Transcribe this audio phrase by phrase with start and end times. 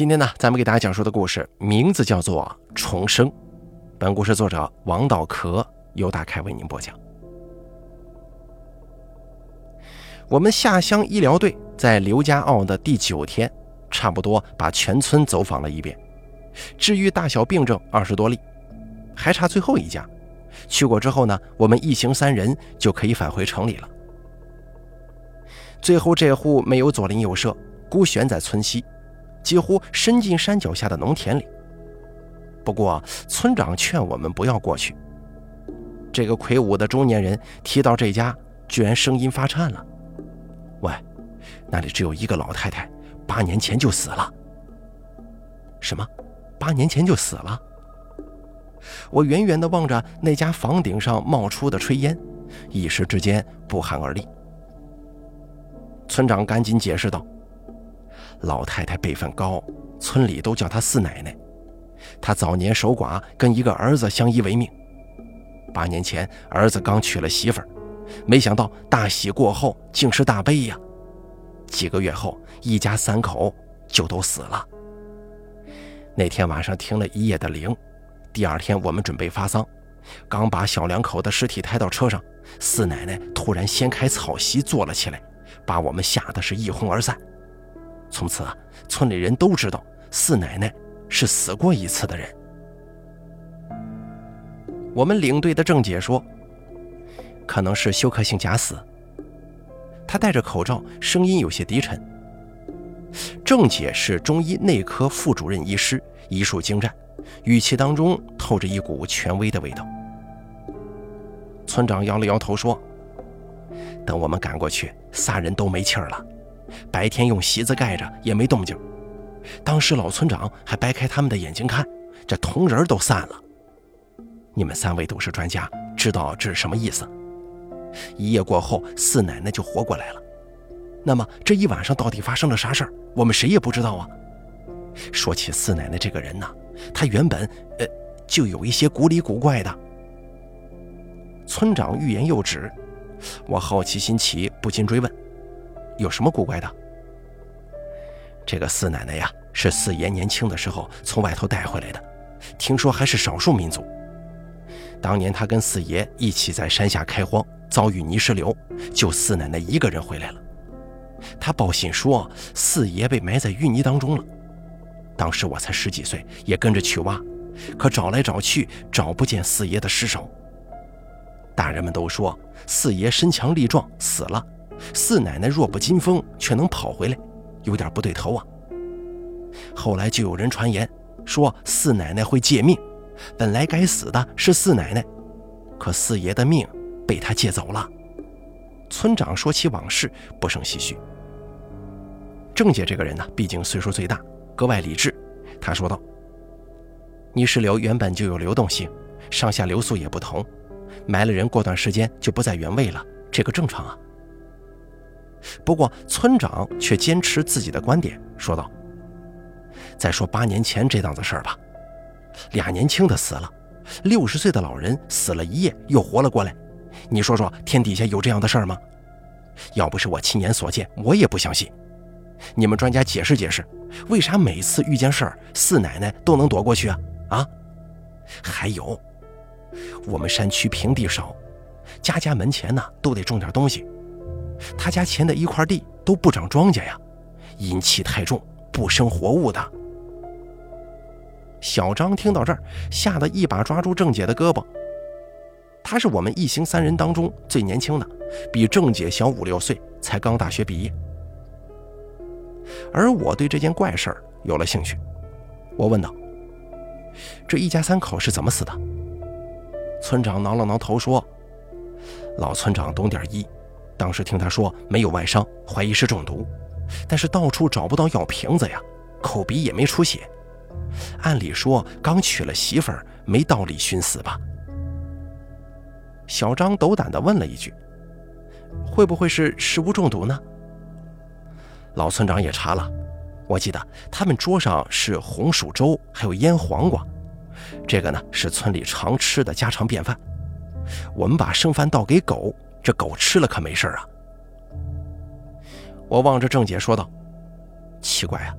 [0.00, 3.28] 今天呢，咱们给大家讲述的故事名字叫做《重生》。
[3.98, 6.98] 本故事作者王道壳由大开为您播讲。
[10.26, 13.52] 我们下乡医疗队在刘家坳的第九天，
[13.90, 15.94] 差不多把全村走访了一遍，
[16.78, 18.40] 治愈大小病症二十多例，
[19.14, 20.08] 还差最后一家。
[20.66, 23.88] 去过之后呢，我们一行三人就可以返回城里了。
[25.82, 27.54] 最后这户没有左邻右舍，
[27.90, 28.82] 孤悬在村西。
[29.42, 31.46] 几乎伸进山脚下的农田里。
[32.64, 34.94] 不过村长劝我们不要过去。
[36.12, 38.36] 这个魁梧的中年人提到这家，
[38.68, 39.84] 居然声音发颤了
[40.82, 40.92] ：“喂，
[41.68, 42.90] 那里只有一个老太太，
[43.26, 44.32] 八年前就死了。
[45.80, 46.06] ”“什么？
[46.58, 47.60] 八年前就死了？”
[49.10, 52.18] 我远远地望着那家房顶上冒出的炊烟，
[52.70, 54.26] 一时之间不寒而栗。
[56.08, 57.24] 村长赶紧解释道。
[58.42, 59.62] 老太太辈分高，
[59.98, 61.36] 村里都叫她四奶奶。
[62.20, 64.68] 她早年守寡，跟一个儿子相依为命。
[65.72, 67.68] 八年前，儿子刚娶了媳妇儿，
[68.26, 70.76] 没想到大喜过后竟是大悲呀！
[71.66, 73.54] 几个月后，一家三口
[73.86, 74.66] 就都死了。
[76.16, 77.74] 那天晚上停了一夜的灵，
[78.32, 79.64] 第二天我们准备发丧，
[80.28, 82.20] 刚把小两口的尸体抬到车上，
[82.58, 85.22] 四奶奶突然掀开草席坐了起来，
[85.64, 87.16] 把我们吓得是一哄而散。
[88.10, 88.56] 从此啊，
[88.88, 90.72] 村里人都知道四奶奶
[91.08, 92.28] 是死过一次的人。
[94.92, 96.22] 我们领队的郑姐说，
[97.46, 98.76] 可能是休克性假死。
[100.06, 102.00] 她戴着口罩，声音有些低沉。
[103.44, 106.92] 郑姐是中医内科副主任医师，医术精湛，
[107.44, 109.86] 语气当中透着一股权威的味道。
[111.66, 112.80] 村长摇了摇头说
[114.04, 116.26] ：“等我们赶过去，仨人都没气儿了。”
[116.90, 118.76] 白天用席子盖着也没动静，
[119.64, 121.86] 当时老村长还掰开他们的眼睛看，
[122.26, 123.40] 这铜人都散了。
[124.54, 127.08] 你们三位都是专家，知道这是什么意思？
[128.16, 130.22] 一夜过后，四奶奶就活过来了。
[131.04, 132.92] 那么这一晚上到底发生了啥事儿？
[133.14, 134.06] 我们谁也不知道啊。
[135.12, 136.46] 说起四奶奶这个人呢，
[136.92, 137.48] 她原本
[137.78, 137.86] 呃
[138.26, 139.78] 就有一些古里古怪的。
[141.46, 142.70] 村长欲言又止，
[143.46, 145.12] 我好奇心起，不禁追问。
[146.00, 146.74] 有什么古怪的？
[148.46, 152.02] 这个四奶奶呀，是四爷年轻的时候从外头带回来的，
[152.56, 153.84] 听说还是少数民族。
[155.02, 158.56] 当年他跟四爷一起在山下开荒，遭遇泥石流，
[158.94, 160.40] 就四奶奶一个人回来了。
[161.38, 164.24] 他报信说四爷被埋在淤泥当中了。
[165.18, 167.20] 当时我才十几岁，也跟着去挖，
[167.78, 170.30] 可找来找去找不见四爷的尸首。
[171.54, 174.42] 大人们都说四爷身强力壮，死了。
[174.94, 177.18] 四奶奶弱不禁风，却能跑回来，
[177.64, 178.44] 有点不对头啊。
[179.74, 180.88] 后来就有人传言
[181.24, 182.78] 说四奶奶会借命，
[183.36, 185.04] 本来该死的是四奶奶，
[185.78, 186.66] 可四爷的命
[187.06, 187.88] 被他借走了。
[188.88, 190.10] 村长说起往事，
[190.40, 190.96] 不胜唏嘘。
[192.54, 194.20] 郑姐这个人呢，毕竟岁数最大，
[194.56, 195.14] 格外理智。
[195.60, 196.00] 她说道
[197.32, 198.90] ：“泥石流原本就有流动性，
[199.30, 200.44] 上下流速也不同，
[201.06, 203.96] 埋了人过段时间就不在原位了，这个正常啊。”
[205.64, 208.70] 不过，村长却坚持自己的观点，说道
[209.96, 211.56] ：“再说八年前这档子事儿吧，
[212.52, 213.50] 俩年轻的死了，
[214.04, 216.54] 六十岁的老人死了一夜又活了过来，
[217.08, 218.76] 你说说，天底下有这样的事儿吗？
[219.74, 221.70] 要不是我亲眼所见，我也不相信。
[222.54, 223.64] 你们专家解释解释，
[224.08, 226.98] 为啥每次遇见事儿，四奶奶都能躲过去啊？
[227.28, 227.46] 啊？
[228.42, 228.98] 还有，
[230.06, 231.34] 我们山区平地少，
[232.00, 233.86] 家家门前呢都得种点东西。”
[234.76, 236.98] 他家前的一块地都不长庄稼呀，
[237.58, 238.40] 阴气太重，
[238.72, 239.72] 不生活物的。
[241.60, 244.64] 小张听到这儿，吓得一把抓住郑姐的胳膊。
[245.82, 248.06] 他是我们一行三人当中最年轻的，
[248.52, 250.92] 比郑姐小五六岁，才刚大学毕业。
[252.92, 254.96] 而我对这件怪事儿有了兴趣，
[255.76, 256.14] 我问道
[257.48, 258.72] ：“这一家三口是怎么死的？”
[260.02, 261.22] 村长挠了挠头说
[262.38, 263.46] ：“老村长懂点医。”
[264.00, 266.46] 当时听他说没有外伤，怀疑是中毒，
[267.06, 268.80] 但是到处找不到药瓶子呀，
[269.20, 270.26] 口鼻也没出血。
[271.20, 274.38] 按理说刚娶了媳妇儿，没道理寻死吧？
[276.26, 277.74] 小张斗胆地问了一句
[278.90, 280.40] ：“会不会是食物中毒呢？”
[281.92, 282.90] 老村长也查了，
[283.46, 283.78] 我记得
[284.10, 287.06] 他们桌上是红薯粥，还有腌黄瓜，
[287.86, 290.18] 这个呢是村里常吃的家常便饭。
[291.14, 292.54] 我们把剩饭倒给狗。
[292.82, 294.06] 这狗吃了可没事啊！
[296.08, 297.08] 我望着郑姐说道
[298.00, 298.54] ：“奇怪啊，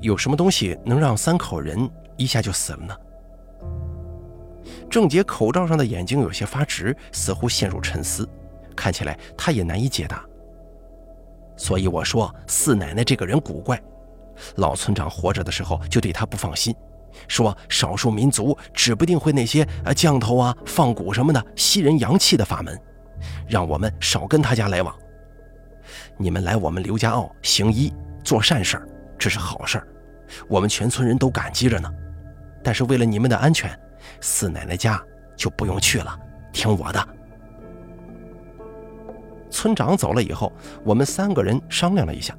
[0.00, 2.96] 有什么东西能让三口人一下就死了呢？
[4.90, 8.28] 郑杰口罩上的眼睛有些发直，似乎陷入沉思，
[8.76, 10.22] 看起来他也难以解答。
[11.56, 13.80] 所以我说四奶奶这个人古怪，
[14.56, 16.74] 老村长活着的时候就对他不放心，
[17.28, 22.78] 说少数民族指不定会那些呃降头啊、放蛊什么的吸人阳气的法门，
[23.48, 24.94] 让我们少跟他家来往。
[26.16, 28.88] 你们来我们刘家坳行医做善事儿，
[29.18, 29.88] 这是好事儿，
[30.48, 31.90] 我们全村人都感激着呢。
[32.62, 33.70] 但是为了你们的安全。
[34.22, 35.00] 四奶奶家
[35.36, 36.18] 就不用去了，
[36.52, 37.08] 听我的。
[39.50, 40.50] 村长走了以后，
[40.84, 42.34] 我们三个人商量了一下。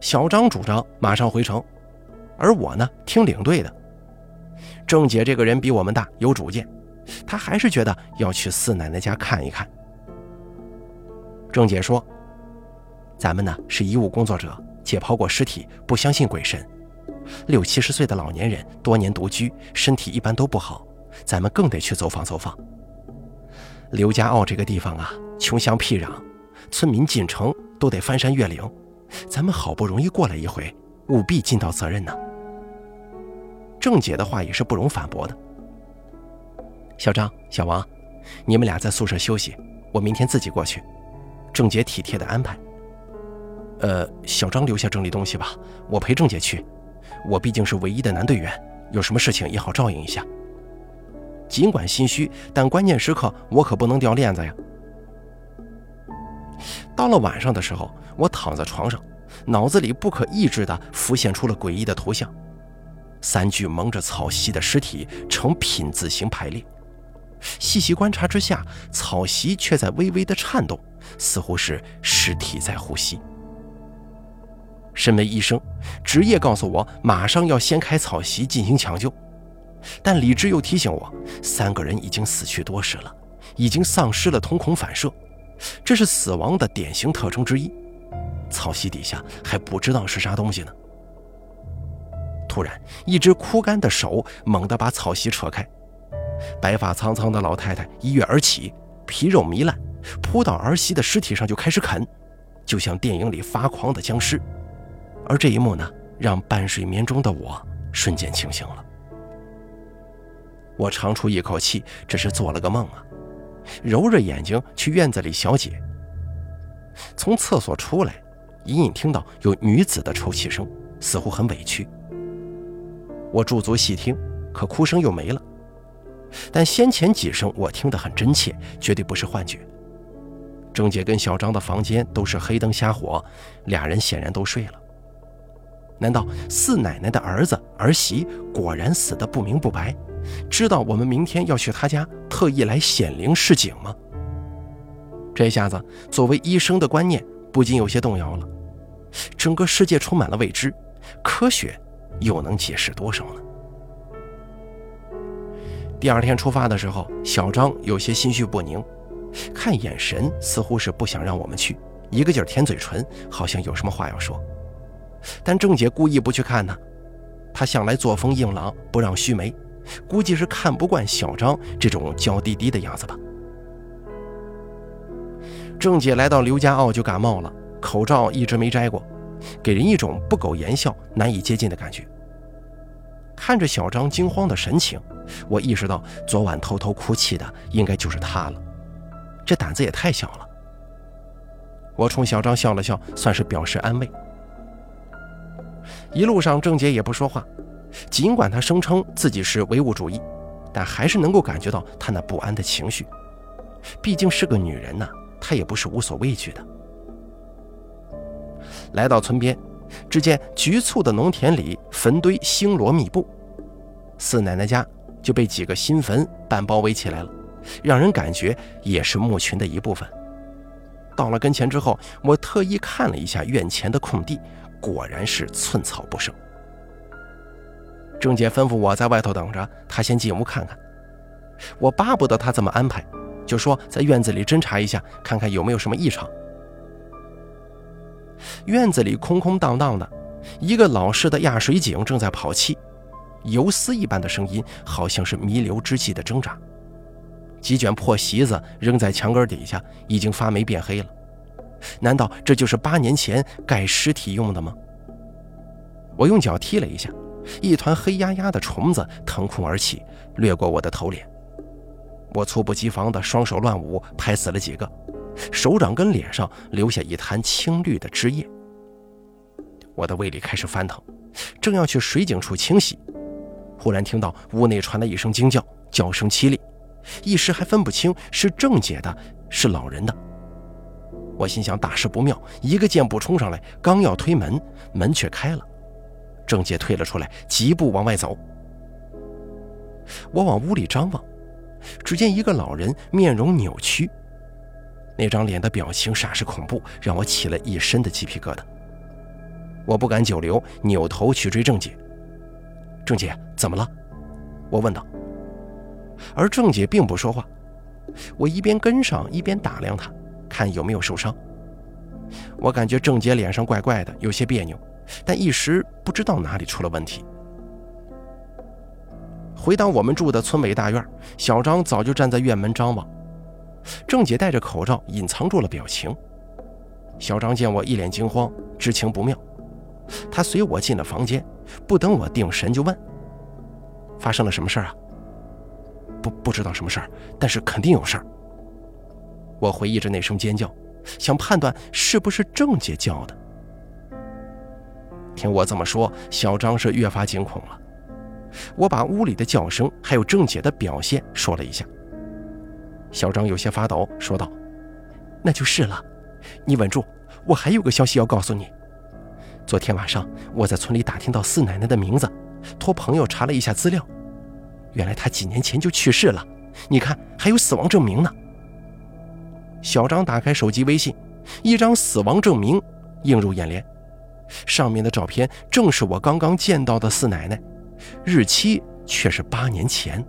[0.00, 1.62] 小张主张马上回城，
[2.36, 3.72] 而我呢，听领队的。
[4.88, 6.68] 郑姐这个人比我们大，有主见，
[7.26, 9.68] 他还是觉得要去四奶奶家看一看。
[11.52, 12.04] 郑姐说
[13.18, 16.64] ：“咱们呢是医务工作者，解剖过尸体，不相信鬼神。”
[17.48, 20.86] 六七十岁的老年人，多年独居，身体一般都不好，
[21.24, 22.56] 咱们更得去走访走访。
[23.90, 26.08] 刘家坳这个地方啊，穷乡僻壤，
[26.70, 28.62] 村民进城都得翻山越岭，
[29.28, 30.74] 咱们好不容易过来一回，
[31.08, 32.16] 务必尽到责任呢。
[33.80, 35.36] 郑姐的话也是不容反驳的。
[37.00, 37.82] 小张、小王，
[38.44, 39.56] 你们俩在宿舍休息，
[39.90, 40.82] 我明天自己过去。
[41.50, 42.54] 郑姐体贴的安排。
[43.80, 45.56] 呃，小张留下整理东西吧，
[45.88, 46.62] 我陪郑姐去。
[47.26, 48.52] 我毕竟是唯一的男队员，
[48.92, 50.22] 有什么事情也好照应一下。
[51.48, 54.54] 尽管心虚，但关键时刻我可不能掉链子呀。
[56.94, 59.02] 到了晚上的时候，我躺在床上，
[59.46, 62.30] 脑子里不可抑制地浮现出了诡异的图像：
[63.22, 66.62] 三具蒙着草席的尸体呈品字形排列，
[67.58, 70.78] 细细观察之下，草席却在微微的颤动，
[71.18, 73.20] 似乎是尸体在呼吸。
[74.92, 75.58] 身为医生，
[76.04, 79.12] 职业告诉我马上要掀开草席进行抢救，
[80.02, 83.14] 但理智又提醒我，三个人已经死去多时了，
[83.56, 85.10] 已经丧失了瞳孔反射，
[85.84, 87.72] 这是死亡的典型特征之一。
[88.50, 90.72] 草席底下还不知道是啥东西呢。
[92.48, 95.66] 突然，一只枯干的手猛地把草席扯开，
[96.60, 98.72] 白发苍苍的老太太一跃而起，
[99.06, 99.78] 皮肉糜烂，
[100.22, 102.06] 扑到儿媳的尸体上就开始啃，
[102.64, 104.40] 就像电影里发狂的僵尸。
[105.26, 105.88] 而这一幕呢，
[106.18, 107.60] 让半睡眠中的我
[107.92, 108.84] 瞬间清醒了。
[110.76, 113.04] 我长出一口气，这是做了个梦啊！
[113.82, 115.80] 揉着眼睛去院子里小解。
[117.16, 118.14] 从厕所出来，
[118.64, 120.66] 隐隐听到有女子的抽泣声，
[120.98, 121.86] 似乎很委屈。
[123.32, 124.16] 我驻足细听，
[124.52, 125.42] 可哭声又没了。
[126.52, 129.60] 但先前几声我听得很真切，绝对不是幻觉。
[130.72, 133.24] 郑姐跟小张的房间都是黑灯瞎火，
[133.66, 134.72] 俩人显然都睡了。
[135.98, 139.94] 难道四奶奶的儿子儿媳果然死得不明不白？
[140.48, 143.94] 知道我们明天要去他家，特意来显灵示警吗？
[145.34, 148.48] 这下子，作为医生的观念不禁有些动摇了。
[149.36, 150.72] 整个世界充满了未知，
[151.22, 151.78] 科学
[152.20, 153.40] 又能解释多少呢？
[156.00, 158.82] 第二天出发的时候，小张有些心绪不宁，
[159.54, 161.76] 看眼神似乎是不想让我们去，
[162.10, 164.42] 一个劲儿舔嘴唇，好像有什么话要说。
[165.44, 166.74] 但郑姐故意不去看他，
[167.52, 169.54] 她向来作风硬朗，不让须眉，
[170.08, 173.14] 估计是看不惯小张这种娇滴滴的样子吧。
[175.78, 179.02] 郑姐来到刘家坳就感冒了，口罩一直没摘过，
[179.62, 182.08] 给人一种不苟言笑、难以接近的感觉。
[183.40, 185.00] 看着小张惊慌的神情，
[185.48, 188.62] 我意识到昨晚偷偷哭泣的应该就是他了，
[189.46, 190.46] 这胆子也太小了。
[191.96, 194.08] 我冲小张笑了笑，算是表示安慰。
[196.12, 197.42] 一路上，郑杰也不说话。
[198.10, 200.20] 尽管他声称自己是唯物主义，
[200.70, 203.06] 但还是能够感觉到他那不安的情绪。
[204.02, 205.08] 毕竟是个女人呐，
[205.40, 206.62] 她也不是无所畏惧的。
[208.92, 209.58] 来到村边，
[210.08, 213.26] 只见局促的农田里坟堆星罗密布，
[214.18, 214.86] 四奶奶家
[215.22, 217.30] 就被几个新坟半包围起来了，
[217.82, 220.08] 让人感觉也是墓群的一部分。
[221.16, 224.38] 到了跟前之后，我特意看了一下院前的空地。
[224.82, 226.34] 果然是寸草不生。
[228.18, 230.74] 郑姐吩咐我在外头等着，她先进屋看看。
[231.78, 233.04] 我巴不得她这么安排，
[233.44, 236.26] 就说在院子里侦查一下，看看有没有什么异常。
[238.66, 240.08] 院子里空空荡荡的，
[240.58, 242.76] 一个老式的压水井正在跑气，
[243.44, 246.58] 游丝一般的声音，好像是弥留之际的挣扎。
[247.60, 251.06] 几卷破席子扔在墙根底下，已经发霉变黑了。
[252.00, 254.74] 难道这就是八年前盖尸体用的吗？
[256.16, 257.10] 我用脚踢了一下，
[257.62, 260.02] 一团黑压压的虫子腾空而起，
[260.36, 261.26] 掠过我的头脸。
[262.34, 264.90] 我猝不及防的双手乱舞，拍死了几个，
[265.52, 268.48] 手掌跟脸上留下一滩青绿的汁液。
[269.94, 271.02] 我的胃里开始翻腾，
[271.60, 272.98] 正要去水井处清洗，
[273.78, 276.60] 忽然听到屋内传来一声惊叫，叫声凄厉，
[277.22, 279.16] 一时还分不清是郑姐的，
[279.48, 280.16] 是老人的。
[281.36, 284.60] 我心想大事不妙，一个箭步冲上来，刚要推门，
[284.92, 285.66] 门却开了，
[286.46, 288.36] 郑姐退了出来，疾步往外走。
[290.32, 291.24] 我往屋里张望。
[292.04, 294.10] 只见一个老人面容扭曲，
[295.16, 298.60] 那张脸的表情煞是恐怖，让我起了一身的鸡皮疙瘩。
[299.86, 301.96] 我不敢久留，扭头去追郑姐。
[303.04, 303.86] 郑姐怎么了？
[304.70, 305.04] 我问道。
[306.34, 307.44] 而郑姐并不说话。
[308.36, 310.12] 我一边跟上，一边打量她，
[310.48, 311.34] 看有没有受伤。
[312.58, 314.78] 我感觉郑姐脸上怪怪的，有些别扭，
[315.24, 317.24] 但一时不知道哪里出了问题。
[319.56, 321.04] 回到我们住的村委大院，
[321.36, 323.06] 小张早就站在院门张望。
[324.06, 326.14] 郑姐戴着口罩，隐藏住了表情。
[327.18, 329.36] 小张见我一脸惊慌，知情不妙，
[330.30, 331.44] 他随我进了房间，
[331.86, 332.98] 不等我定神就问
[334.18, 334.94] ：“发生了什么事儿啊
[336.22, 338.26] ？”“不，不知道什么事儿，但是肯定有事儿。”
[339.60, 340.72] 我回忆着那声尖叫，
[341.18, 343.36] 想判断是不是郑姐叫的。
[345.36, 347.78] 听我这么说，小张是越发惊恐了。
[348.76, 351.84] 我把屋里的叫声还有郑姐的表现说了一下，
[353.12, 354.50] 小张有些发抖，说道
[355.42, 356.02] ：“那就是了，
[356.64, 357.04] 你稳住，
[357.44, 358.68] 我还有个消息要告诉你。
[359.66, 362.30] 昨天晚上我在村里打听到四奶奶的名字，
[362.78, 364.04] 托朋友查了一下资料，
[364.92, 366.44] 原来她几年前就去世了，
[366.88, 368.30] 你看还有死亡证明呢。”
[369.82, 371.14] 小张打开手机微信，
[371.62, 372.80] 一张死亡证明
[373.24, 373.84] 映入眼帘，
[374.66, 377.60] 上面的照片正是我刚刚见到的四奶奶。
[378.24, 380.24] 日期却是八年前。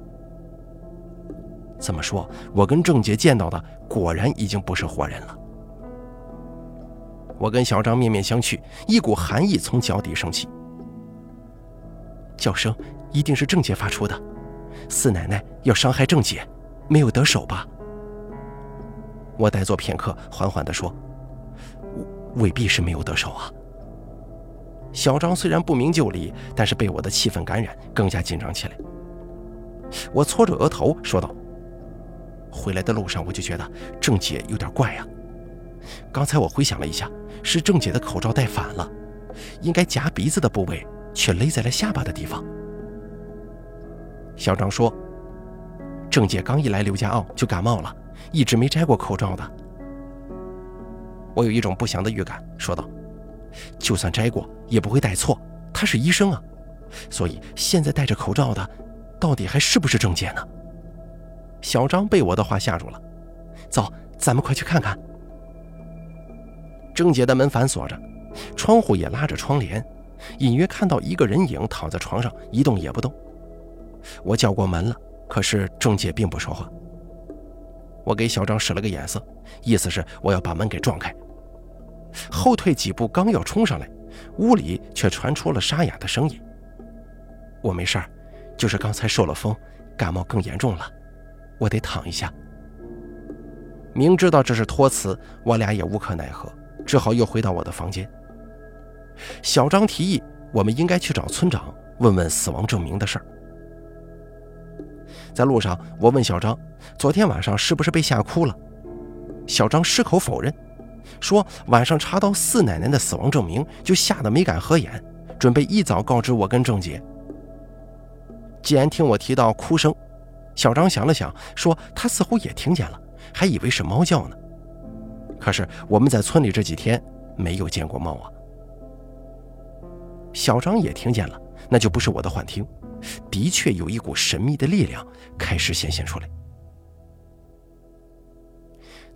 [1.81, 5.37] 这么说，我跟郑杰见到的果然已经不是活人了。
[7.39, 10.47] 我跟小张面面相觑，一股寒意从脚底升起。
[12.37, 12.73] 叫声
[13.11, 14.21] 一定是郑杰发出的，
[14.87, 16.47] 四奶奶要伤害郑杰，
[16.87, 17.67] 没有得手吧？
[19.37, 20.93] 我呆坐片刻，缓缓地说
[22.37, 23.51] ：“未必是没有得手啊。”
[24.93, 28.77] 小张虽然不明就里，但是被我的气氛感染，更加紧张起来。
[30.13, 31.33] 我搓着额头说道
[32.51, 35.07] ：“回来的路上我就觉得郑姐有点怪呀。
[36.11, 37.09] 刚才我回想了一下，
[37.41, 38.89] 是郑姐的口罩戴反了，
[39.61, 42.43] 应该夹鼻子的部位却勒在了下巴的地方。”
[44.35, 44.93] 小张说
[46.09, 47.95] ：“郑姐刚一来刘家坳就感冒了，
[48.31, 49.51] 一直没摘过口罩的。”
[51.33, 52.87] 我有一种不祥的预感，说道。
[53.77, 55.39] 就算摘过，也不会戴错。
[55.73, 56.41] 她是医生啊，
[57.09, 58.69] 所以现在戴着口罩的，
[59.19, 60.47] 到底还是不是郑姐呢？
[61.61, 63.01] 小张被我的话吓住了。
[63.69, 64.97] 走，咱们快去看看。
[66.93, 67.99] 郑姐的门反锁着，
[68.55, 69.83] 窗户也拉着窗帘，
[70.39, 73.13] 隐约看到一个人影躺在床上，一动也不动。
[74.23, 74.95] 我叫过门了，
[75.29, 76.69] 可是郑姐并不说话。
[78.03, 79.23] 我给小张使了个眼色，
[79.63, 81.13] 意思是我要把门给撞开。
[82.29, 83.89] 后退几步，刚要冲上来，
[84.37, 86.41] 屋里却传出了沙哑的声音
[87.63, 88.09] ：“我没事儿，
[88.57, 89.55] 就是刚才受了风，
[89.95, 90.91] 感冒更严重了，
[91.61, 92.33] 我得躺一下。”
[93.93, 96.51] 明知道这是托词，我俩也无可奈何，
[96.85, 98.09] 只好又回到我的房间。
[99.43, 103.25] 小张提议，我们应该去找村长问问死亡证明的事儿。
[105.33, 106.57] 在路上，我问小张
[106.97, 108.55] ：“昨天晚上是不是被吓哭了？”
[109.45, 110.53] 小张矢口否认。
[111.19, 115.03] 说晚上查到四奶奶的死亡证明，就吓得没敢合眼，
[115.37, 117.01] 准备一早告知我跟郑姐。
[118.63, 119.93] 既然听我提到哭声，
[120.55, 123.01] 小张想了想，说他似乎也听见了，
[123.33, 124.35] 还以为是猫叫呢。
[125.39, 127.01] 可是我们在村里这几天
[127.35, 128.29] 没有见过猫啊。
[130.33, 132.65] 小张也听见了，那就不是我的幻听，
[133.29, 135.05] 的确有一股神秘的力量
[135.37, 136.29] 开始显现出来。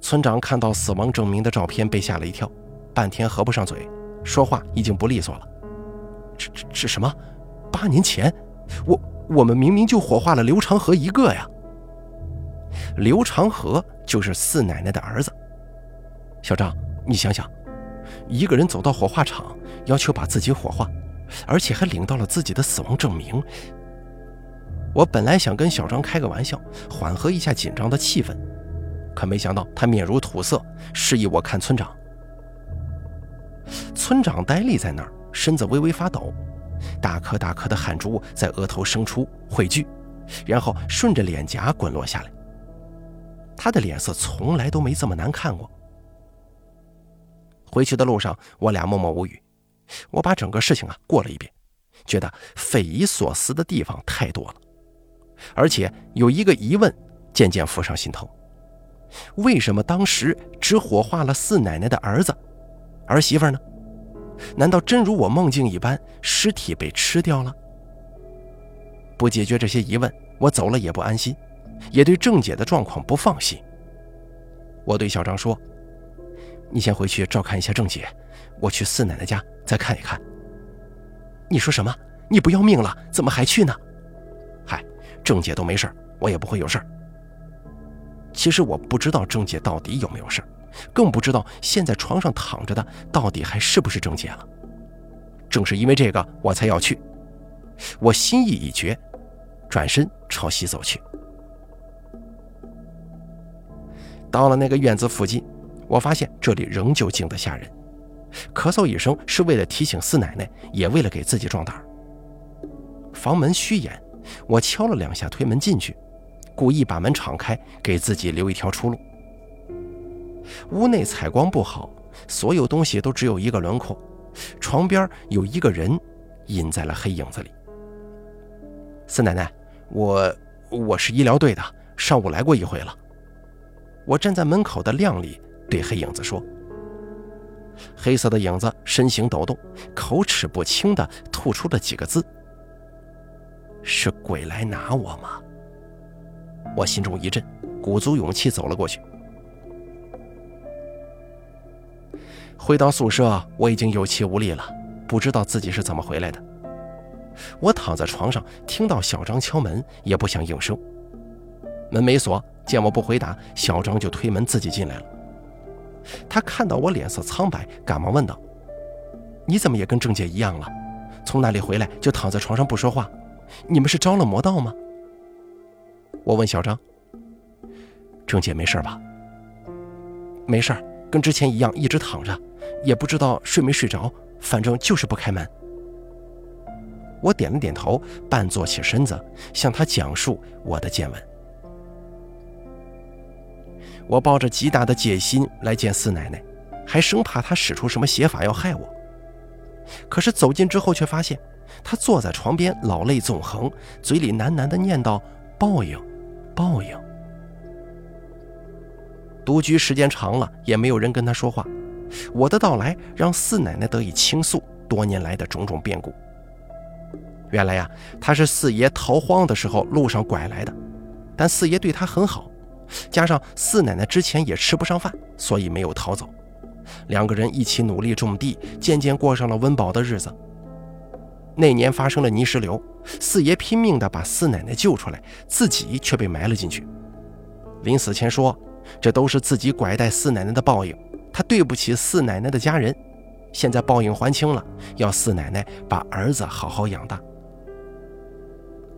[0.02, 2.52] 村长看到死亡证明的照片，被吓了一跳，
[2.94, 3.88] 半天合不上嘴，
[4.24, 5.48] 说话已经不利索了。
[6.38, 7.12] 这这是什么？
[7.72, 8.34] 八年前，
[8.86, 11.48] 我我们明明就火化了刘长河一个呀。
[12.98, 15.32] 刘长河就是四奶奶的儿子。
[16.42, 17.50] 小张，你想想，
[18.28, 19.56] 一个人走到火化场，
[19.86, 20.90] 要求把自己火化，
[21.48, 23.42] 而且还领到了自己的死亡证明。
[24.94, 28.36] 我本来想跟小张开个玩笑，缓和一下紧张的气氛。
[29.16, 30.62] 可没想到，他面如土色，
[30.94, 31.90] 示意我看村长。
[33.96, 36.34] 村长呆立在那儿，身子微微发抖，
[37.02, 39.88] 大颗大颗的汗珠在额头生出汇聚，
[40.46, 42.32] 然后顺着脸颊滚落下来。
[43.58, 45.70] 他的脸色从来都没这么难看过。
[47.72, 49.42] 回去的路上，我俩默默无语。
[50.10, 51.52] 我把整个事情啊过了一遍，
[52.06, 54.56] 觉得匪夷所思的地方太多了，
[55.54, 56.94] 而且有一个疑问
[57.34, 58.30] 渐渐浮上心头：
[59.36, 62.36] 为什么当时只火化了四奶奶的儿子，
[63.08, 63.60] 儿媳妇呢？
[64.56, 67.54] 难道真如我梦境一般，尸体被吃掉了？
[69.18, 71.36] 不解决这些疑问，我走了也不安心，
[71.92, 73.58] 也对郑姐的状况不放心。
[74.84, 75.58] 我对小张说
[76.70, 78.08] ：“你先回去照看一下郑姐，
[78.60, 80.22] 我去四奶奶家。”再看一看。
[81.50, 81.92] 你说什么？
[82.30, 82.96] 你不要命了？
[83.12, 83.74] 怎么还去呢？
[84.64, 84.84] 嗨，
[85.24, 86.80] 郑姐都没事我也不会有事
[88.34, 90.44] 其实我不知道郑姐到底有没有事
[90.94, 94.48] 更不知道现在床上躺着的到底还是不是郑姐了。
[95.50, 97.00] 正是因为这个，我才要去。
[98.00, 98.98] 我心意已决，
[99.70, 101.02] 转身朝西走去。
[104.32, 105.44] 到了那个院子附近，
[105.88, 107.72] 我发现这里仍旧静得吓人。
[108.54, 111.82] 咳嗽一声，是为了提醒四奶奶，也为了给自己壮胆。
[113.14, 113.98] 房门虚掩，
[114.46, 115.96] 我敲了两下推门进去，
[116.54, 119.00] 故意把门敞开，给自己留一条出路。
[120.72, 121.90] 屋内采光不好，
[122.28, 124.00] 所有东西都只有一个轮廓。
[124.60, 125.98] 床边有一个人，
[126.48, 127.52] 隐在了黑影子里。
[129.08, 129.52] 四奶奶，
[129.90, 130.36] 我
[130.70, 131.62] 我是医疗队的，
[131.96, 132.94] 上午来过一回了。
[134.06, 136.44] 我站在门口的亮里，对黑影子说。
[137.96, 139.58] 黑色的影子身形抖动，
[139.94, 142.24] 口齿不清地吐出了几个字
[143.84, 145.42] ：“是鬼来拿我吗？”
[146.76, 147.44] 我心中一震，
[147.82, 149.00] 鼓足勇气走了过去。
[152.66, 154.68] 回到宿舍，我已经有气无力了，
[155.08, 156.44] 不知道自己是怎么回来的。
[157.60, 160.76] 我躺在床上，听到小张敲门，也不想应声。
[161.92, 165.04] 门没锁，见我不回答，小张就推门自己进来了。
[166.28, 168.36] 他看到我脸色苍白，赶忙问道
[169.46, 170.68] ：“你怎么也跟郑姐一样了？
[171.24, 173.08] 从那里回来就躺在床上不说话？
[173.68, 174.74] 你们是招了魔道吗？”
[176.26, 176.76] 我问小张
[178.26, 179.00] ：“郑姐没事吧
[180.48, 180.76] ？”“没事
[181.16, 182.38] 跟之前一样一直躺着，
[182.84, 185.50] 也不知道睡没睡着，反正就是不开门。”
[187.24, 189.18] 我点了点头，半坐起身子，
[189.54, 191.28] 向他讲述我的见闻。
[194.08, 196.44] 我抱着极大的戒心来见四奶奶，
[196.86, 198.94] 还生怕她使出什么邪法要害我。
[200.10, 201.40] 可是走近之后，却发现
[201.82, 205.22] 她坐在床边，老泪纵横，嘴里喃喃地念叨
[205.58, 205.98] ：“报应，
[206.54, 206.90] 报应。”
[209.46, 211.66] 独居时间长了，也没有人跟他说话。
[212.34, 216.14] 我的到来让四奶奶得以倾诉多年来的种种变故。
[217.52, 220.74] 原来呀，她是四爷逃荒的时候路上拐来的，
[221.36, 222.50] 但四爷对她很好。
[223.10, 226.30] 加上四奶奶之前也吃不上饭，所以没有逃走。
[227.08, 230.34] 两个人一起努力种地，渐渐过上了温饱的日子。
[231.56, 232.82] 那年发生了泥石流，
[233.20, 236.86] 四爷拼命地把四奶奶救出来，自己却被埋了进去。
[237.84, 238.56] 临死前说
[239.00, 240.98] ：“这都是自己拐带四奶奶的报应，
[241.32, 242.96] 他对不起四奶奶的家人。
[243.52, 244.64] 现在报应还清了，
[244.98, 247.20] 要四奶奶把儿子好好养大。”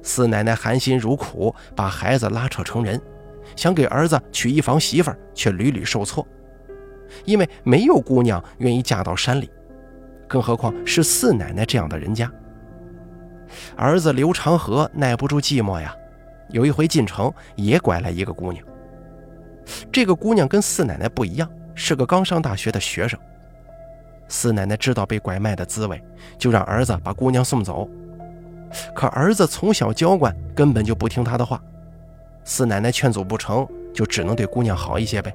[0.02, 3.02] 四奶奶含辛茹苦把孩子拉扯成人。
[3.56, 6.28] 想给儿子娶一房媳妇儿，却屡屡受挫，
[7.23, 9.50] 因为没有姑娘愿意嫁到山里，
[10.28, 12.30] 更何况是四奶奶这样的人家。
[13.78, 15.95] 儿子刘长河耐不住寂寞呀，
[16.50, 18.63] 有一回进城也拐来一个姑娘。
[19.92, 23.20] 这个姑娘跟四奶奶不一样，是个刚上大学的学生。
[24.30, 26.02] 四奶奶知道被拐卖的滋味，
[26.38, 27.90] 就让儿子把姑娘送走。
[28.94, 31.62] 可儿子从小娇惯，根本就不听她的话。
[32.44, 35.34] 四奶奶劝阻不成就只能对姑娘好一些呗。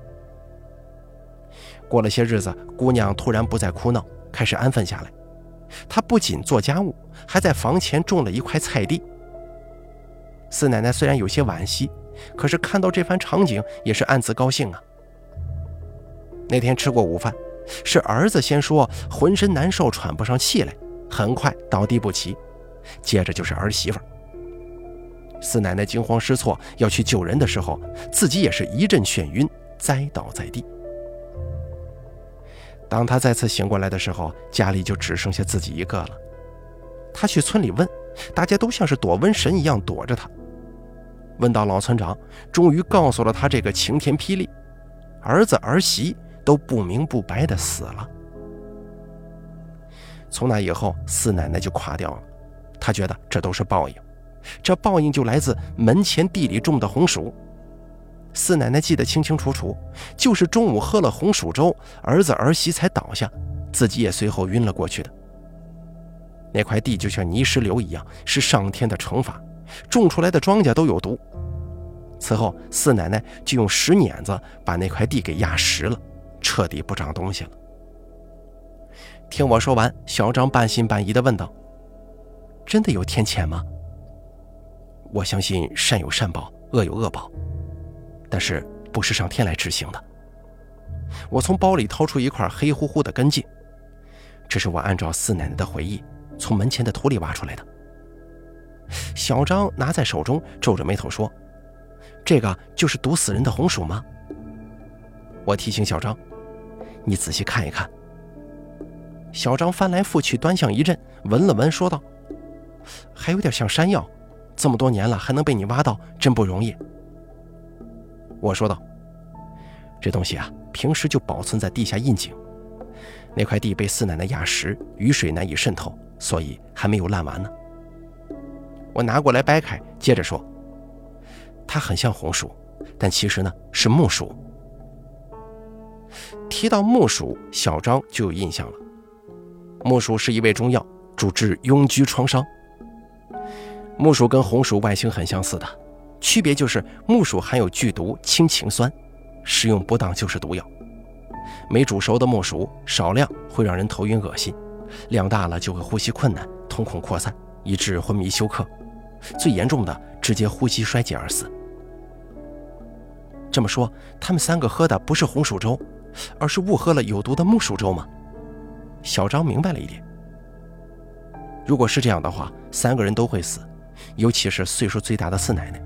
[1.89, 5.11] 过了些日子，姑娘突然不再哭闹，开始安分下来。
[5.89, 6.95] 她不仅做家务，
[7.27, 9.03] 还在房前种了一块菜地。
[10.51, 11.91] 四奶奶虽然有些惋惜，
[12.37, 14.83] 可是看到这番场景也是暗自高兴啊。
[16.49, 17.33] 那天吃过午饭，
[17.85, 20.75] 是儿子先说浑身难受，喘不上气来，
[21.11, 22.37] 很快倒地不起，
[23.01, 23.99] 接着就是儿媳妇。
[25.41, 27.81] 四奶奶惊慌失措要去救人的时候，
[28.13, 29.49] 自己也是一阵眩晕，
[29.79, 30.65] 栽倒在地。
[32.89, 36.11] 当他再次醒过来的时候，家里就只剩下自己一个了。
[37.15, 37.89] 他去村里问，
[38.35, 40.31] 大家都像是躲瘟神一样躲着他。
[41.43, 42.17] 问到老村长，
[42.53, 44.49] 终于告诉了他这个晴天霹雳：
[45.21, 48.09] 儿子儿媳都不明不白的死了。
[50.31, 52.23] 从那以后，四奶奶就垮掉了。
[52.81, 53.95] 他觉得这都是报应，
[54.63, 57.35] 这报应就来自门前地里种的红薯。
[58.33, 59.77] 四奶奶记得清清楚楚，
[60.17, 63.31] 就是中午喝了红薯粥，儿子儿媳才倒下，
[63.73, 65.11] 自己也随后晕了过去的。
[66.53, 69.41] 那块地就像泥石流一样，是上天的惩罚，
[69.89, 71.19] 种出来的庄稼都有毒。
[72.19, 75.99] 此后，四奶奶就用石碾子把那块地给压实了，
[76.41, 77.51] 彻底不长东西了。
[79.29, 81.53] 听我说完，小张半信半疑地问道
[82.65, 83.65] ：“真的有天谴吗？”
[85.13, 87.31] 我相信善有善报，恶有恶报。
[88.31, 90.05] 但是不是上天来执行的。
[91.29, 93.45] 我从包里掏出一块黑乎乎的根茎，
[94.49, 96.03] 这是我按照四奶奶的回忆
[96.39, 97.67] 从门前的土里挖出来的。
[99.15, 101.31] 小张拿在手中，皱着眉头说
[102.25, 104.05] ：“这个就是毒死人的红薯吗？”
[105.45, 106.17] 我提醒小张
[107.05, 107.89] ：“你仔细看一看。”
[109.33, 112.03] 小张翻来覆去端详一阵，闻了闻，说道
[113.15, 114.09] ：“还有点像山药，
[114.55, 116.77] 这么多年了还能被你挖到，真不容易。”
[118.41, 118.81] 我说道
[120.01, 122.35] ：“这东西啊，平时就保存在地下窨井。
[123.35, 127.49] 那块地被四奶奶压实，雨水难以渗透，所以还没有烂完呢。”
[128.95, 130.43] 我拿过来掰开，接着说
[131.67, 132.51] ：“它很像红薯，
[132.99, 134.35] 但其实呢是木薯。”
[136.51, 138.77] 提到木薯，小张就有印象了。
[139.85, 140.85] 木薯是一味中药，
[141.17, 142.45] 主治痈疽创伤。
[143.97, 145.67] 木薯跟红薯外形很相似的。
[146.21, 148.93] 区别就是木薯含有剧毒氢氰酸，
[149.43, 150.65] 食用不当就是毒药。
[151.69, 154.55] 没煮熟的木薯少量会让人头晕恶心，
[155.09, 158.65] 量大了就会呼吸困难、瞳孔扩散，以致昏迷休克。
[159.39, 161.51] 最严重的直接呼吸衰竭而死。
[163.51, 165.79] 这么说，他们三个喝的不是红薯粥，
[166.39, 168.07] 而是误喝了有毒的木薯粥吗？
[169.03, 170.03] 小张明白了一点。
[171.67, 173.61] 如果是这样的话，三个人都会死，
[174.17, 175.83] 尤其是岁数最大的四奶奶。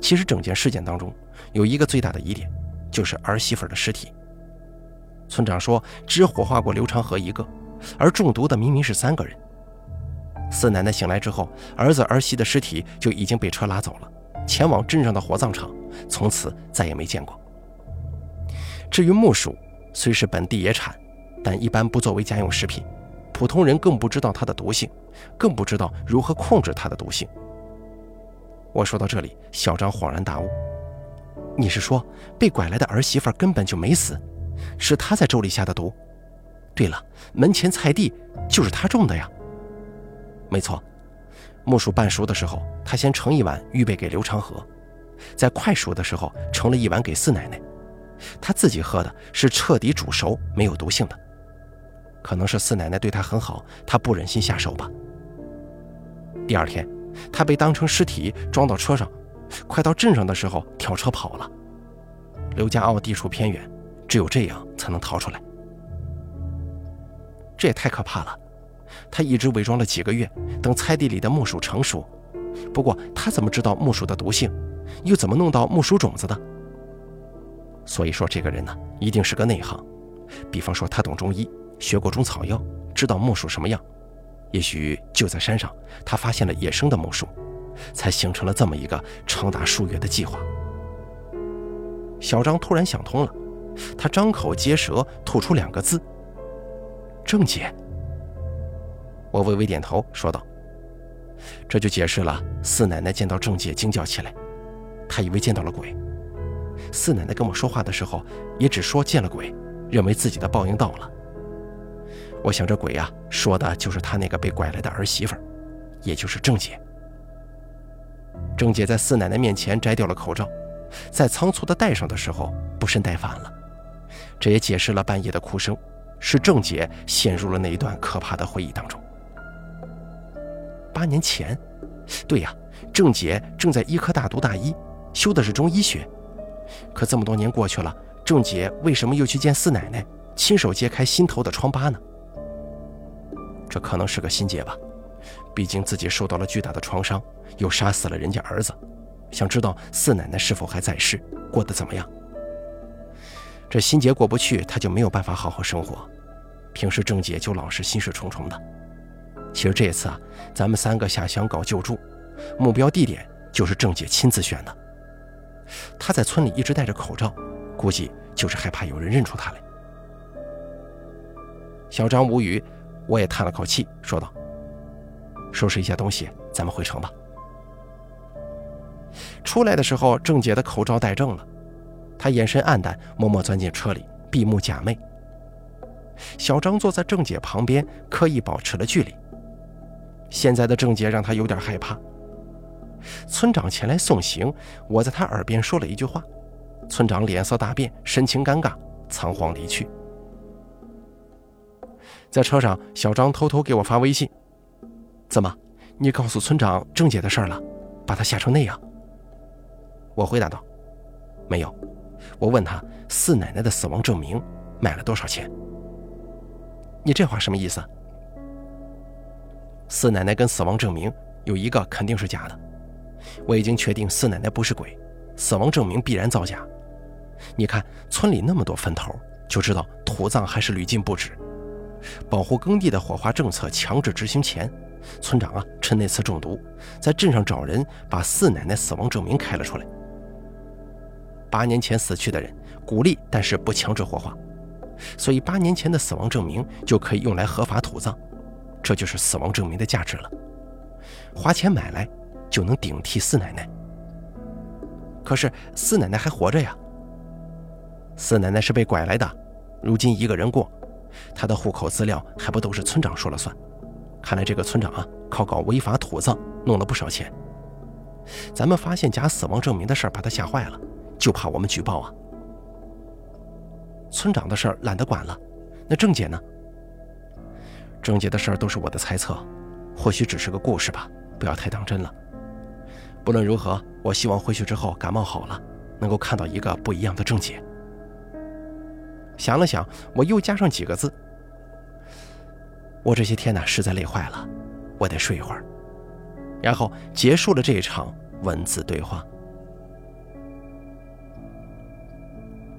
[0.00, 1.12] 其实整件事件当中
[1.52, 2.50] 有一个最大的疑点，
[2.90, 4.12] 就是儿媳妇的尸体。
[5.28, 7.46] 村长说只火化过刘长河一个，
[7.98, 9.36] 而中毒的明明是三个人。
[10.50, 14.10] 四奶奶醒来之后，儿子儿媳的尸体就已经被车拉走了，
[14.46, 15.70] 前往镇上的火葬场，
[16.08, 17.38] 从此再也没见过。
[18.90, 19.56] 至于木薯，
[19.92, 20.94] 虽是本地野产，
[21.42, 22.84] 但一般不作为家用食品，
[23.32, 24.88] 普通人更不知道它的毒性，
[25.36, 27.26] 更不知道如何控制它的毒性。
[28.72, 30.48] 我说到这里，小张恍然大悟
[31.58, 32.04] ：“你是说，
[32.38, 34.20] 被拐来的儿媳妇根本就没死，
[34.78, 35.92] 是他在粥里下的毒？
[36.74, 37.00] 对了，
[37.32, 38.12] 门前菜地
[38.48, 39.28] 就是他种的呀。
[40.54, 40.80] 没错，
[41.64, 44.64] 木薯半熟的时候，他先盛一碗预备给刘长河，
[45.34, 47.60] 在快熟的时候盛了一碗给四奶奶，
[48.40, 51.18] 他自己喝的是彻底煮熟、没有毒性的。
[52.22, 54.88] 可能是四奶奶对他很好，他不忍心下手吧。
[56.46, 56.88] 第二天。”
[57.32, 59.08] 他被当成尸体装到车上，
[59.68, 61.48] 快到镇上的时候跳车跑了。
[62.56, 63.70] 刘家坳地处偏远，
[64.08, 65.40] 只有这样才能逃出来。
[67.56, 68.36] 这也太可怕了！
[69.10, 70.30] 他一直伪装了几个月，
[70.62, 72.04] 等菜地里的木薯成熟。
[72.72, 74.52] 不过他怎么知道木薯的毒性，
[75.04, 76.40] 又怎么弄到木薯种子的？
[77.84, 79.84] 所以说，这个人呢，一定是个内行。
[80.50, 82.60] 比方说，他懂中医，学过中草药，
[82.94, 83.80] 知道木薯什么样。
[84.52, 85.70] 也许就在山上，
[86.04, 87.26] 他发现了野生的木薯，
[87.92, 90.38] 才形成了这么一个长达数月的计划。
[92.20, 93.34] 小张突然想通了，
[93.98, 96.00] 他张口结舌，吐出两个字
[97.26, 97.74] ：“郑姐。”
[99.34, 100.40] 我微微点头，说道
[101.68, 104.32] ：“这就解释了四奶奶见到郑姐惊叫起来，
[105.08, 105.92] 她以为见到了鬼。
[106.92, 108.24] 四奶奶跟我说话的时候，
[108.60, 109.52] 也只说见了鬼，
[109.90, 111.10] 认为自己的报应到了。”
[112.44, 115.34] 我想这鬼呀，说的就是他那个被拐来的儿媳妇，
[116.04, 116.80] 也就是郑姐。
[118.56, 120.48] 郑姐在四奶奶面前摘掉了口罩，
[121.10, 123.52] 在仓促的戴上的时候不慎戴反了，
[124.38, 125.76] 这也解释了半夜的哭声，
[126.20, 129.00] 是郑姐陷入了那一段可怕的回忆当中。
[130.94, 131.58] 八年前，
[132.26, 132.54] 对呀，
[132.92, 134.74] 郑姐正在医科大读大一，
[135.12, 136.08] 修的是中医学。
[136.94, 141.98] 可这么多年过去了，郑姐为什么又去见四奶奶，亲手揭开心头的疮疤呢？
[143.68, 144.74] 这可能是个心结吧，
[145.54, 147.20] 毕竟自己受到了巨大的创伤，
[147.58, 148.72] 又杀死了人家儿子，
[149.30, 151.20] 想知道四奶奶是否还在世，
[151.52, 152.08] 过得怎么样。
[153.68, 156.08] 这心结过不去，他就没有办法好好生活。
[156.72, 158.62] 平时郑姐就老是心事重重的。
[159.54, 160.20] 其实这次啊，
[160.52, 161.98] 咱们三个下乡搞救助，
[162.58, 164.76] 目标地点就是郑姐亲自选的。
[165.98, 167.32] 她在村里一直戴着口罩，
[167.76, 169.62] 估计就是害怕有人认出她来。
[171.88, 172.62] 小张无语。
[173.06, 174.32] 我也叹了口气，说道
[175.52, 177.12] ：“收拾一下东西，咱们回城吧。
[179.44, 181.46] 出来的时候，郑姐的口罩戴正了，
[182.18, 184.96] 她眼神黯淡，默默钻进车里，闭目假寐。
[186.38, 189.14] 小张坐在郑姐旁边，刻意保持了距离。
[190.30, 191.98] 现在的郑姐让他有点害怕。
[193.26, 194.52] 村长前来送行，
[194.88, 196.22] 我在他耳边说了一句话，
[196.88, 198.72] 村长脸色大变，神情尴尬，
[199.08, 199.88] 仓皇离去。
[202.30, 204.28] 在车上，小张偷偷给我发微信
[205.28, 205.54] ：“怎么，
[205.98, 207.60] 你告诉村长郑姐的事了，
[208.06, 208.80] 把他吓成那样？”
[210.16, 210.62] 我回答道
[211.48, 211.72] ：“没有。”
[212.38, 214.42] 我问他四奶奶的死亡证明
[214.80, 215.50] 卖了多少钱？
[217.02, 217.82] 你这话什么意思？
[219.94, 221.10] 四奶奶跟死亡证明
[221.44, 222.58] 有一个肯定是假的，
[223.46, 224.98] 我已经确定四奶奶不是鬼，
[225.36, 226.66] 死亡证明必然造假。
[227.54, 227.80] 你看
[228.10, 229.14] 村里那么多坟头，
[229.48, 231.30] 就知道土葬还是屡禁不止。
[232.28, 234.68] 保护耕地的火化政策强制执行前，
[235.20, 236.58] 村长啊趁那次中毒，
[237.00, 239.86] 在镇上找人把四奶奶死亡证明开了出来。
[241.48, 242.52] 八年前死去的人，
[242.84, 244.36] 鼓励但是不强制火化。
[245.16, 248.18] 所以八年前的死亡证明就可以用来合法土葬，
[248.84, 250.30] 这就是死亡证明的价值了。
[251.34, 252.06] 花钱买来
[252.48, 253.68] 就能顶替四奶奶。
[255.24, 256.76] 可是四奶奶还活着呀。
[258.14, 259.28] 四奶奶是被拐来的，
[259.82, 260.70] 如今一个人过，
[261.34, 263.56] 她的户口资料还不都是村长说了算？
[264.22, 267.32] 看来这个村长啊，靠搞违法土葬弄了不少钱。
[268.54, 270.78] 咱们发现假死亡证明的事儿，把他吓坏了，
[271.18, 272.12] 就怕我们举报啊。
[274.10, 275.36] 村长的事儿懒得管了，
[275.88, 276.38] 那郑姐呢？
[278.04, 279.34] 郑姐的事儿都是我的猜测，
[279.96, 282.14] 或许只是个故事吧，不要太当真了。
[283.24, 285.58] 不论如何，我希望回去之后感冒好了，
[285.98, 287.64] 能够看到一个不一样的郑姐。
[289.38, 291.10] 想了想，我又加上几个字：
[293.02, 294.46] 我这些天呢，实在累坏了，
[294.98, 295.64] 我得睡一会儿。
[296.62, 299.24] 然后结束了这一场文字对话。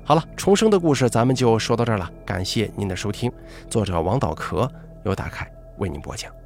[0.03, 2.07] 好了，重生的故事咱们就说到这儿了。
[2.23, 3.31] 感谢您的收听，
[3.67, 4.71] 作者王导壳
[5.05, 6.44] 由大凯为您播讲。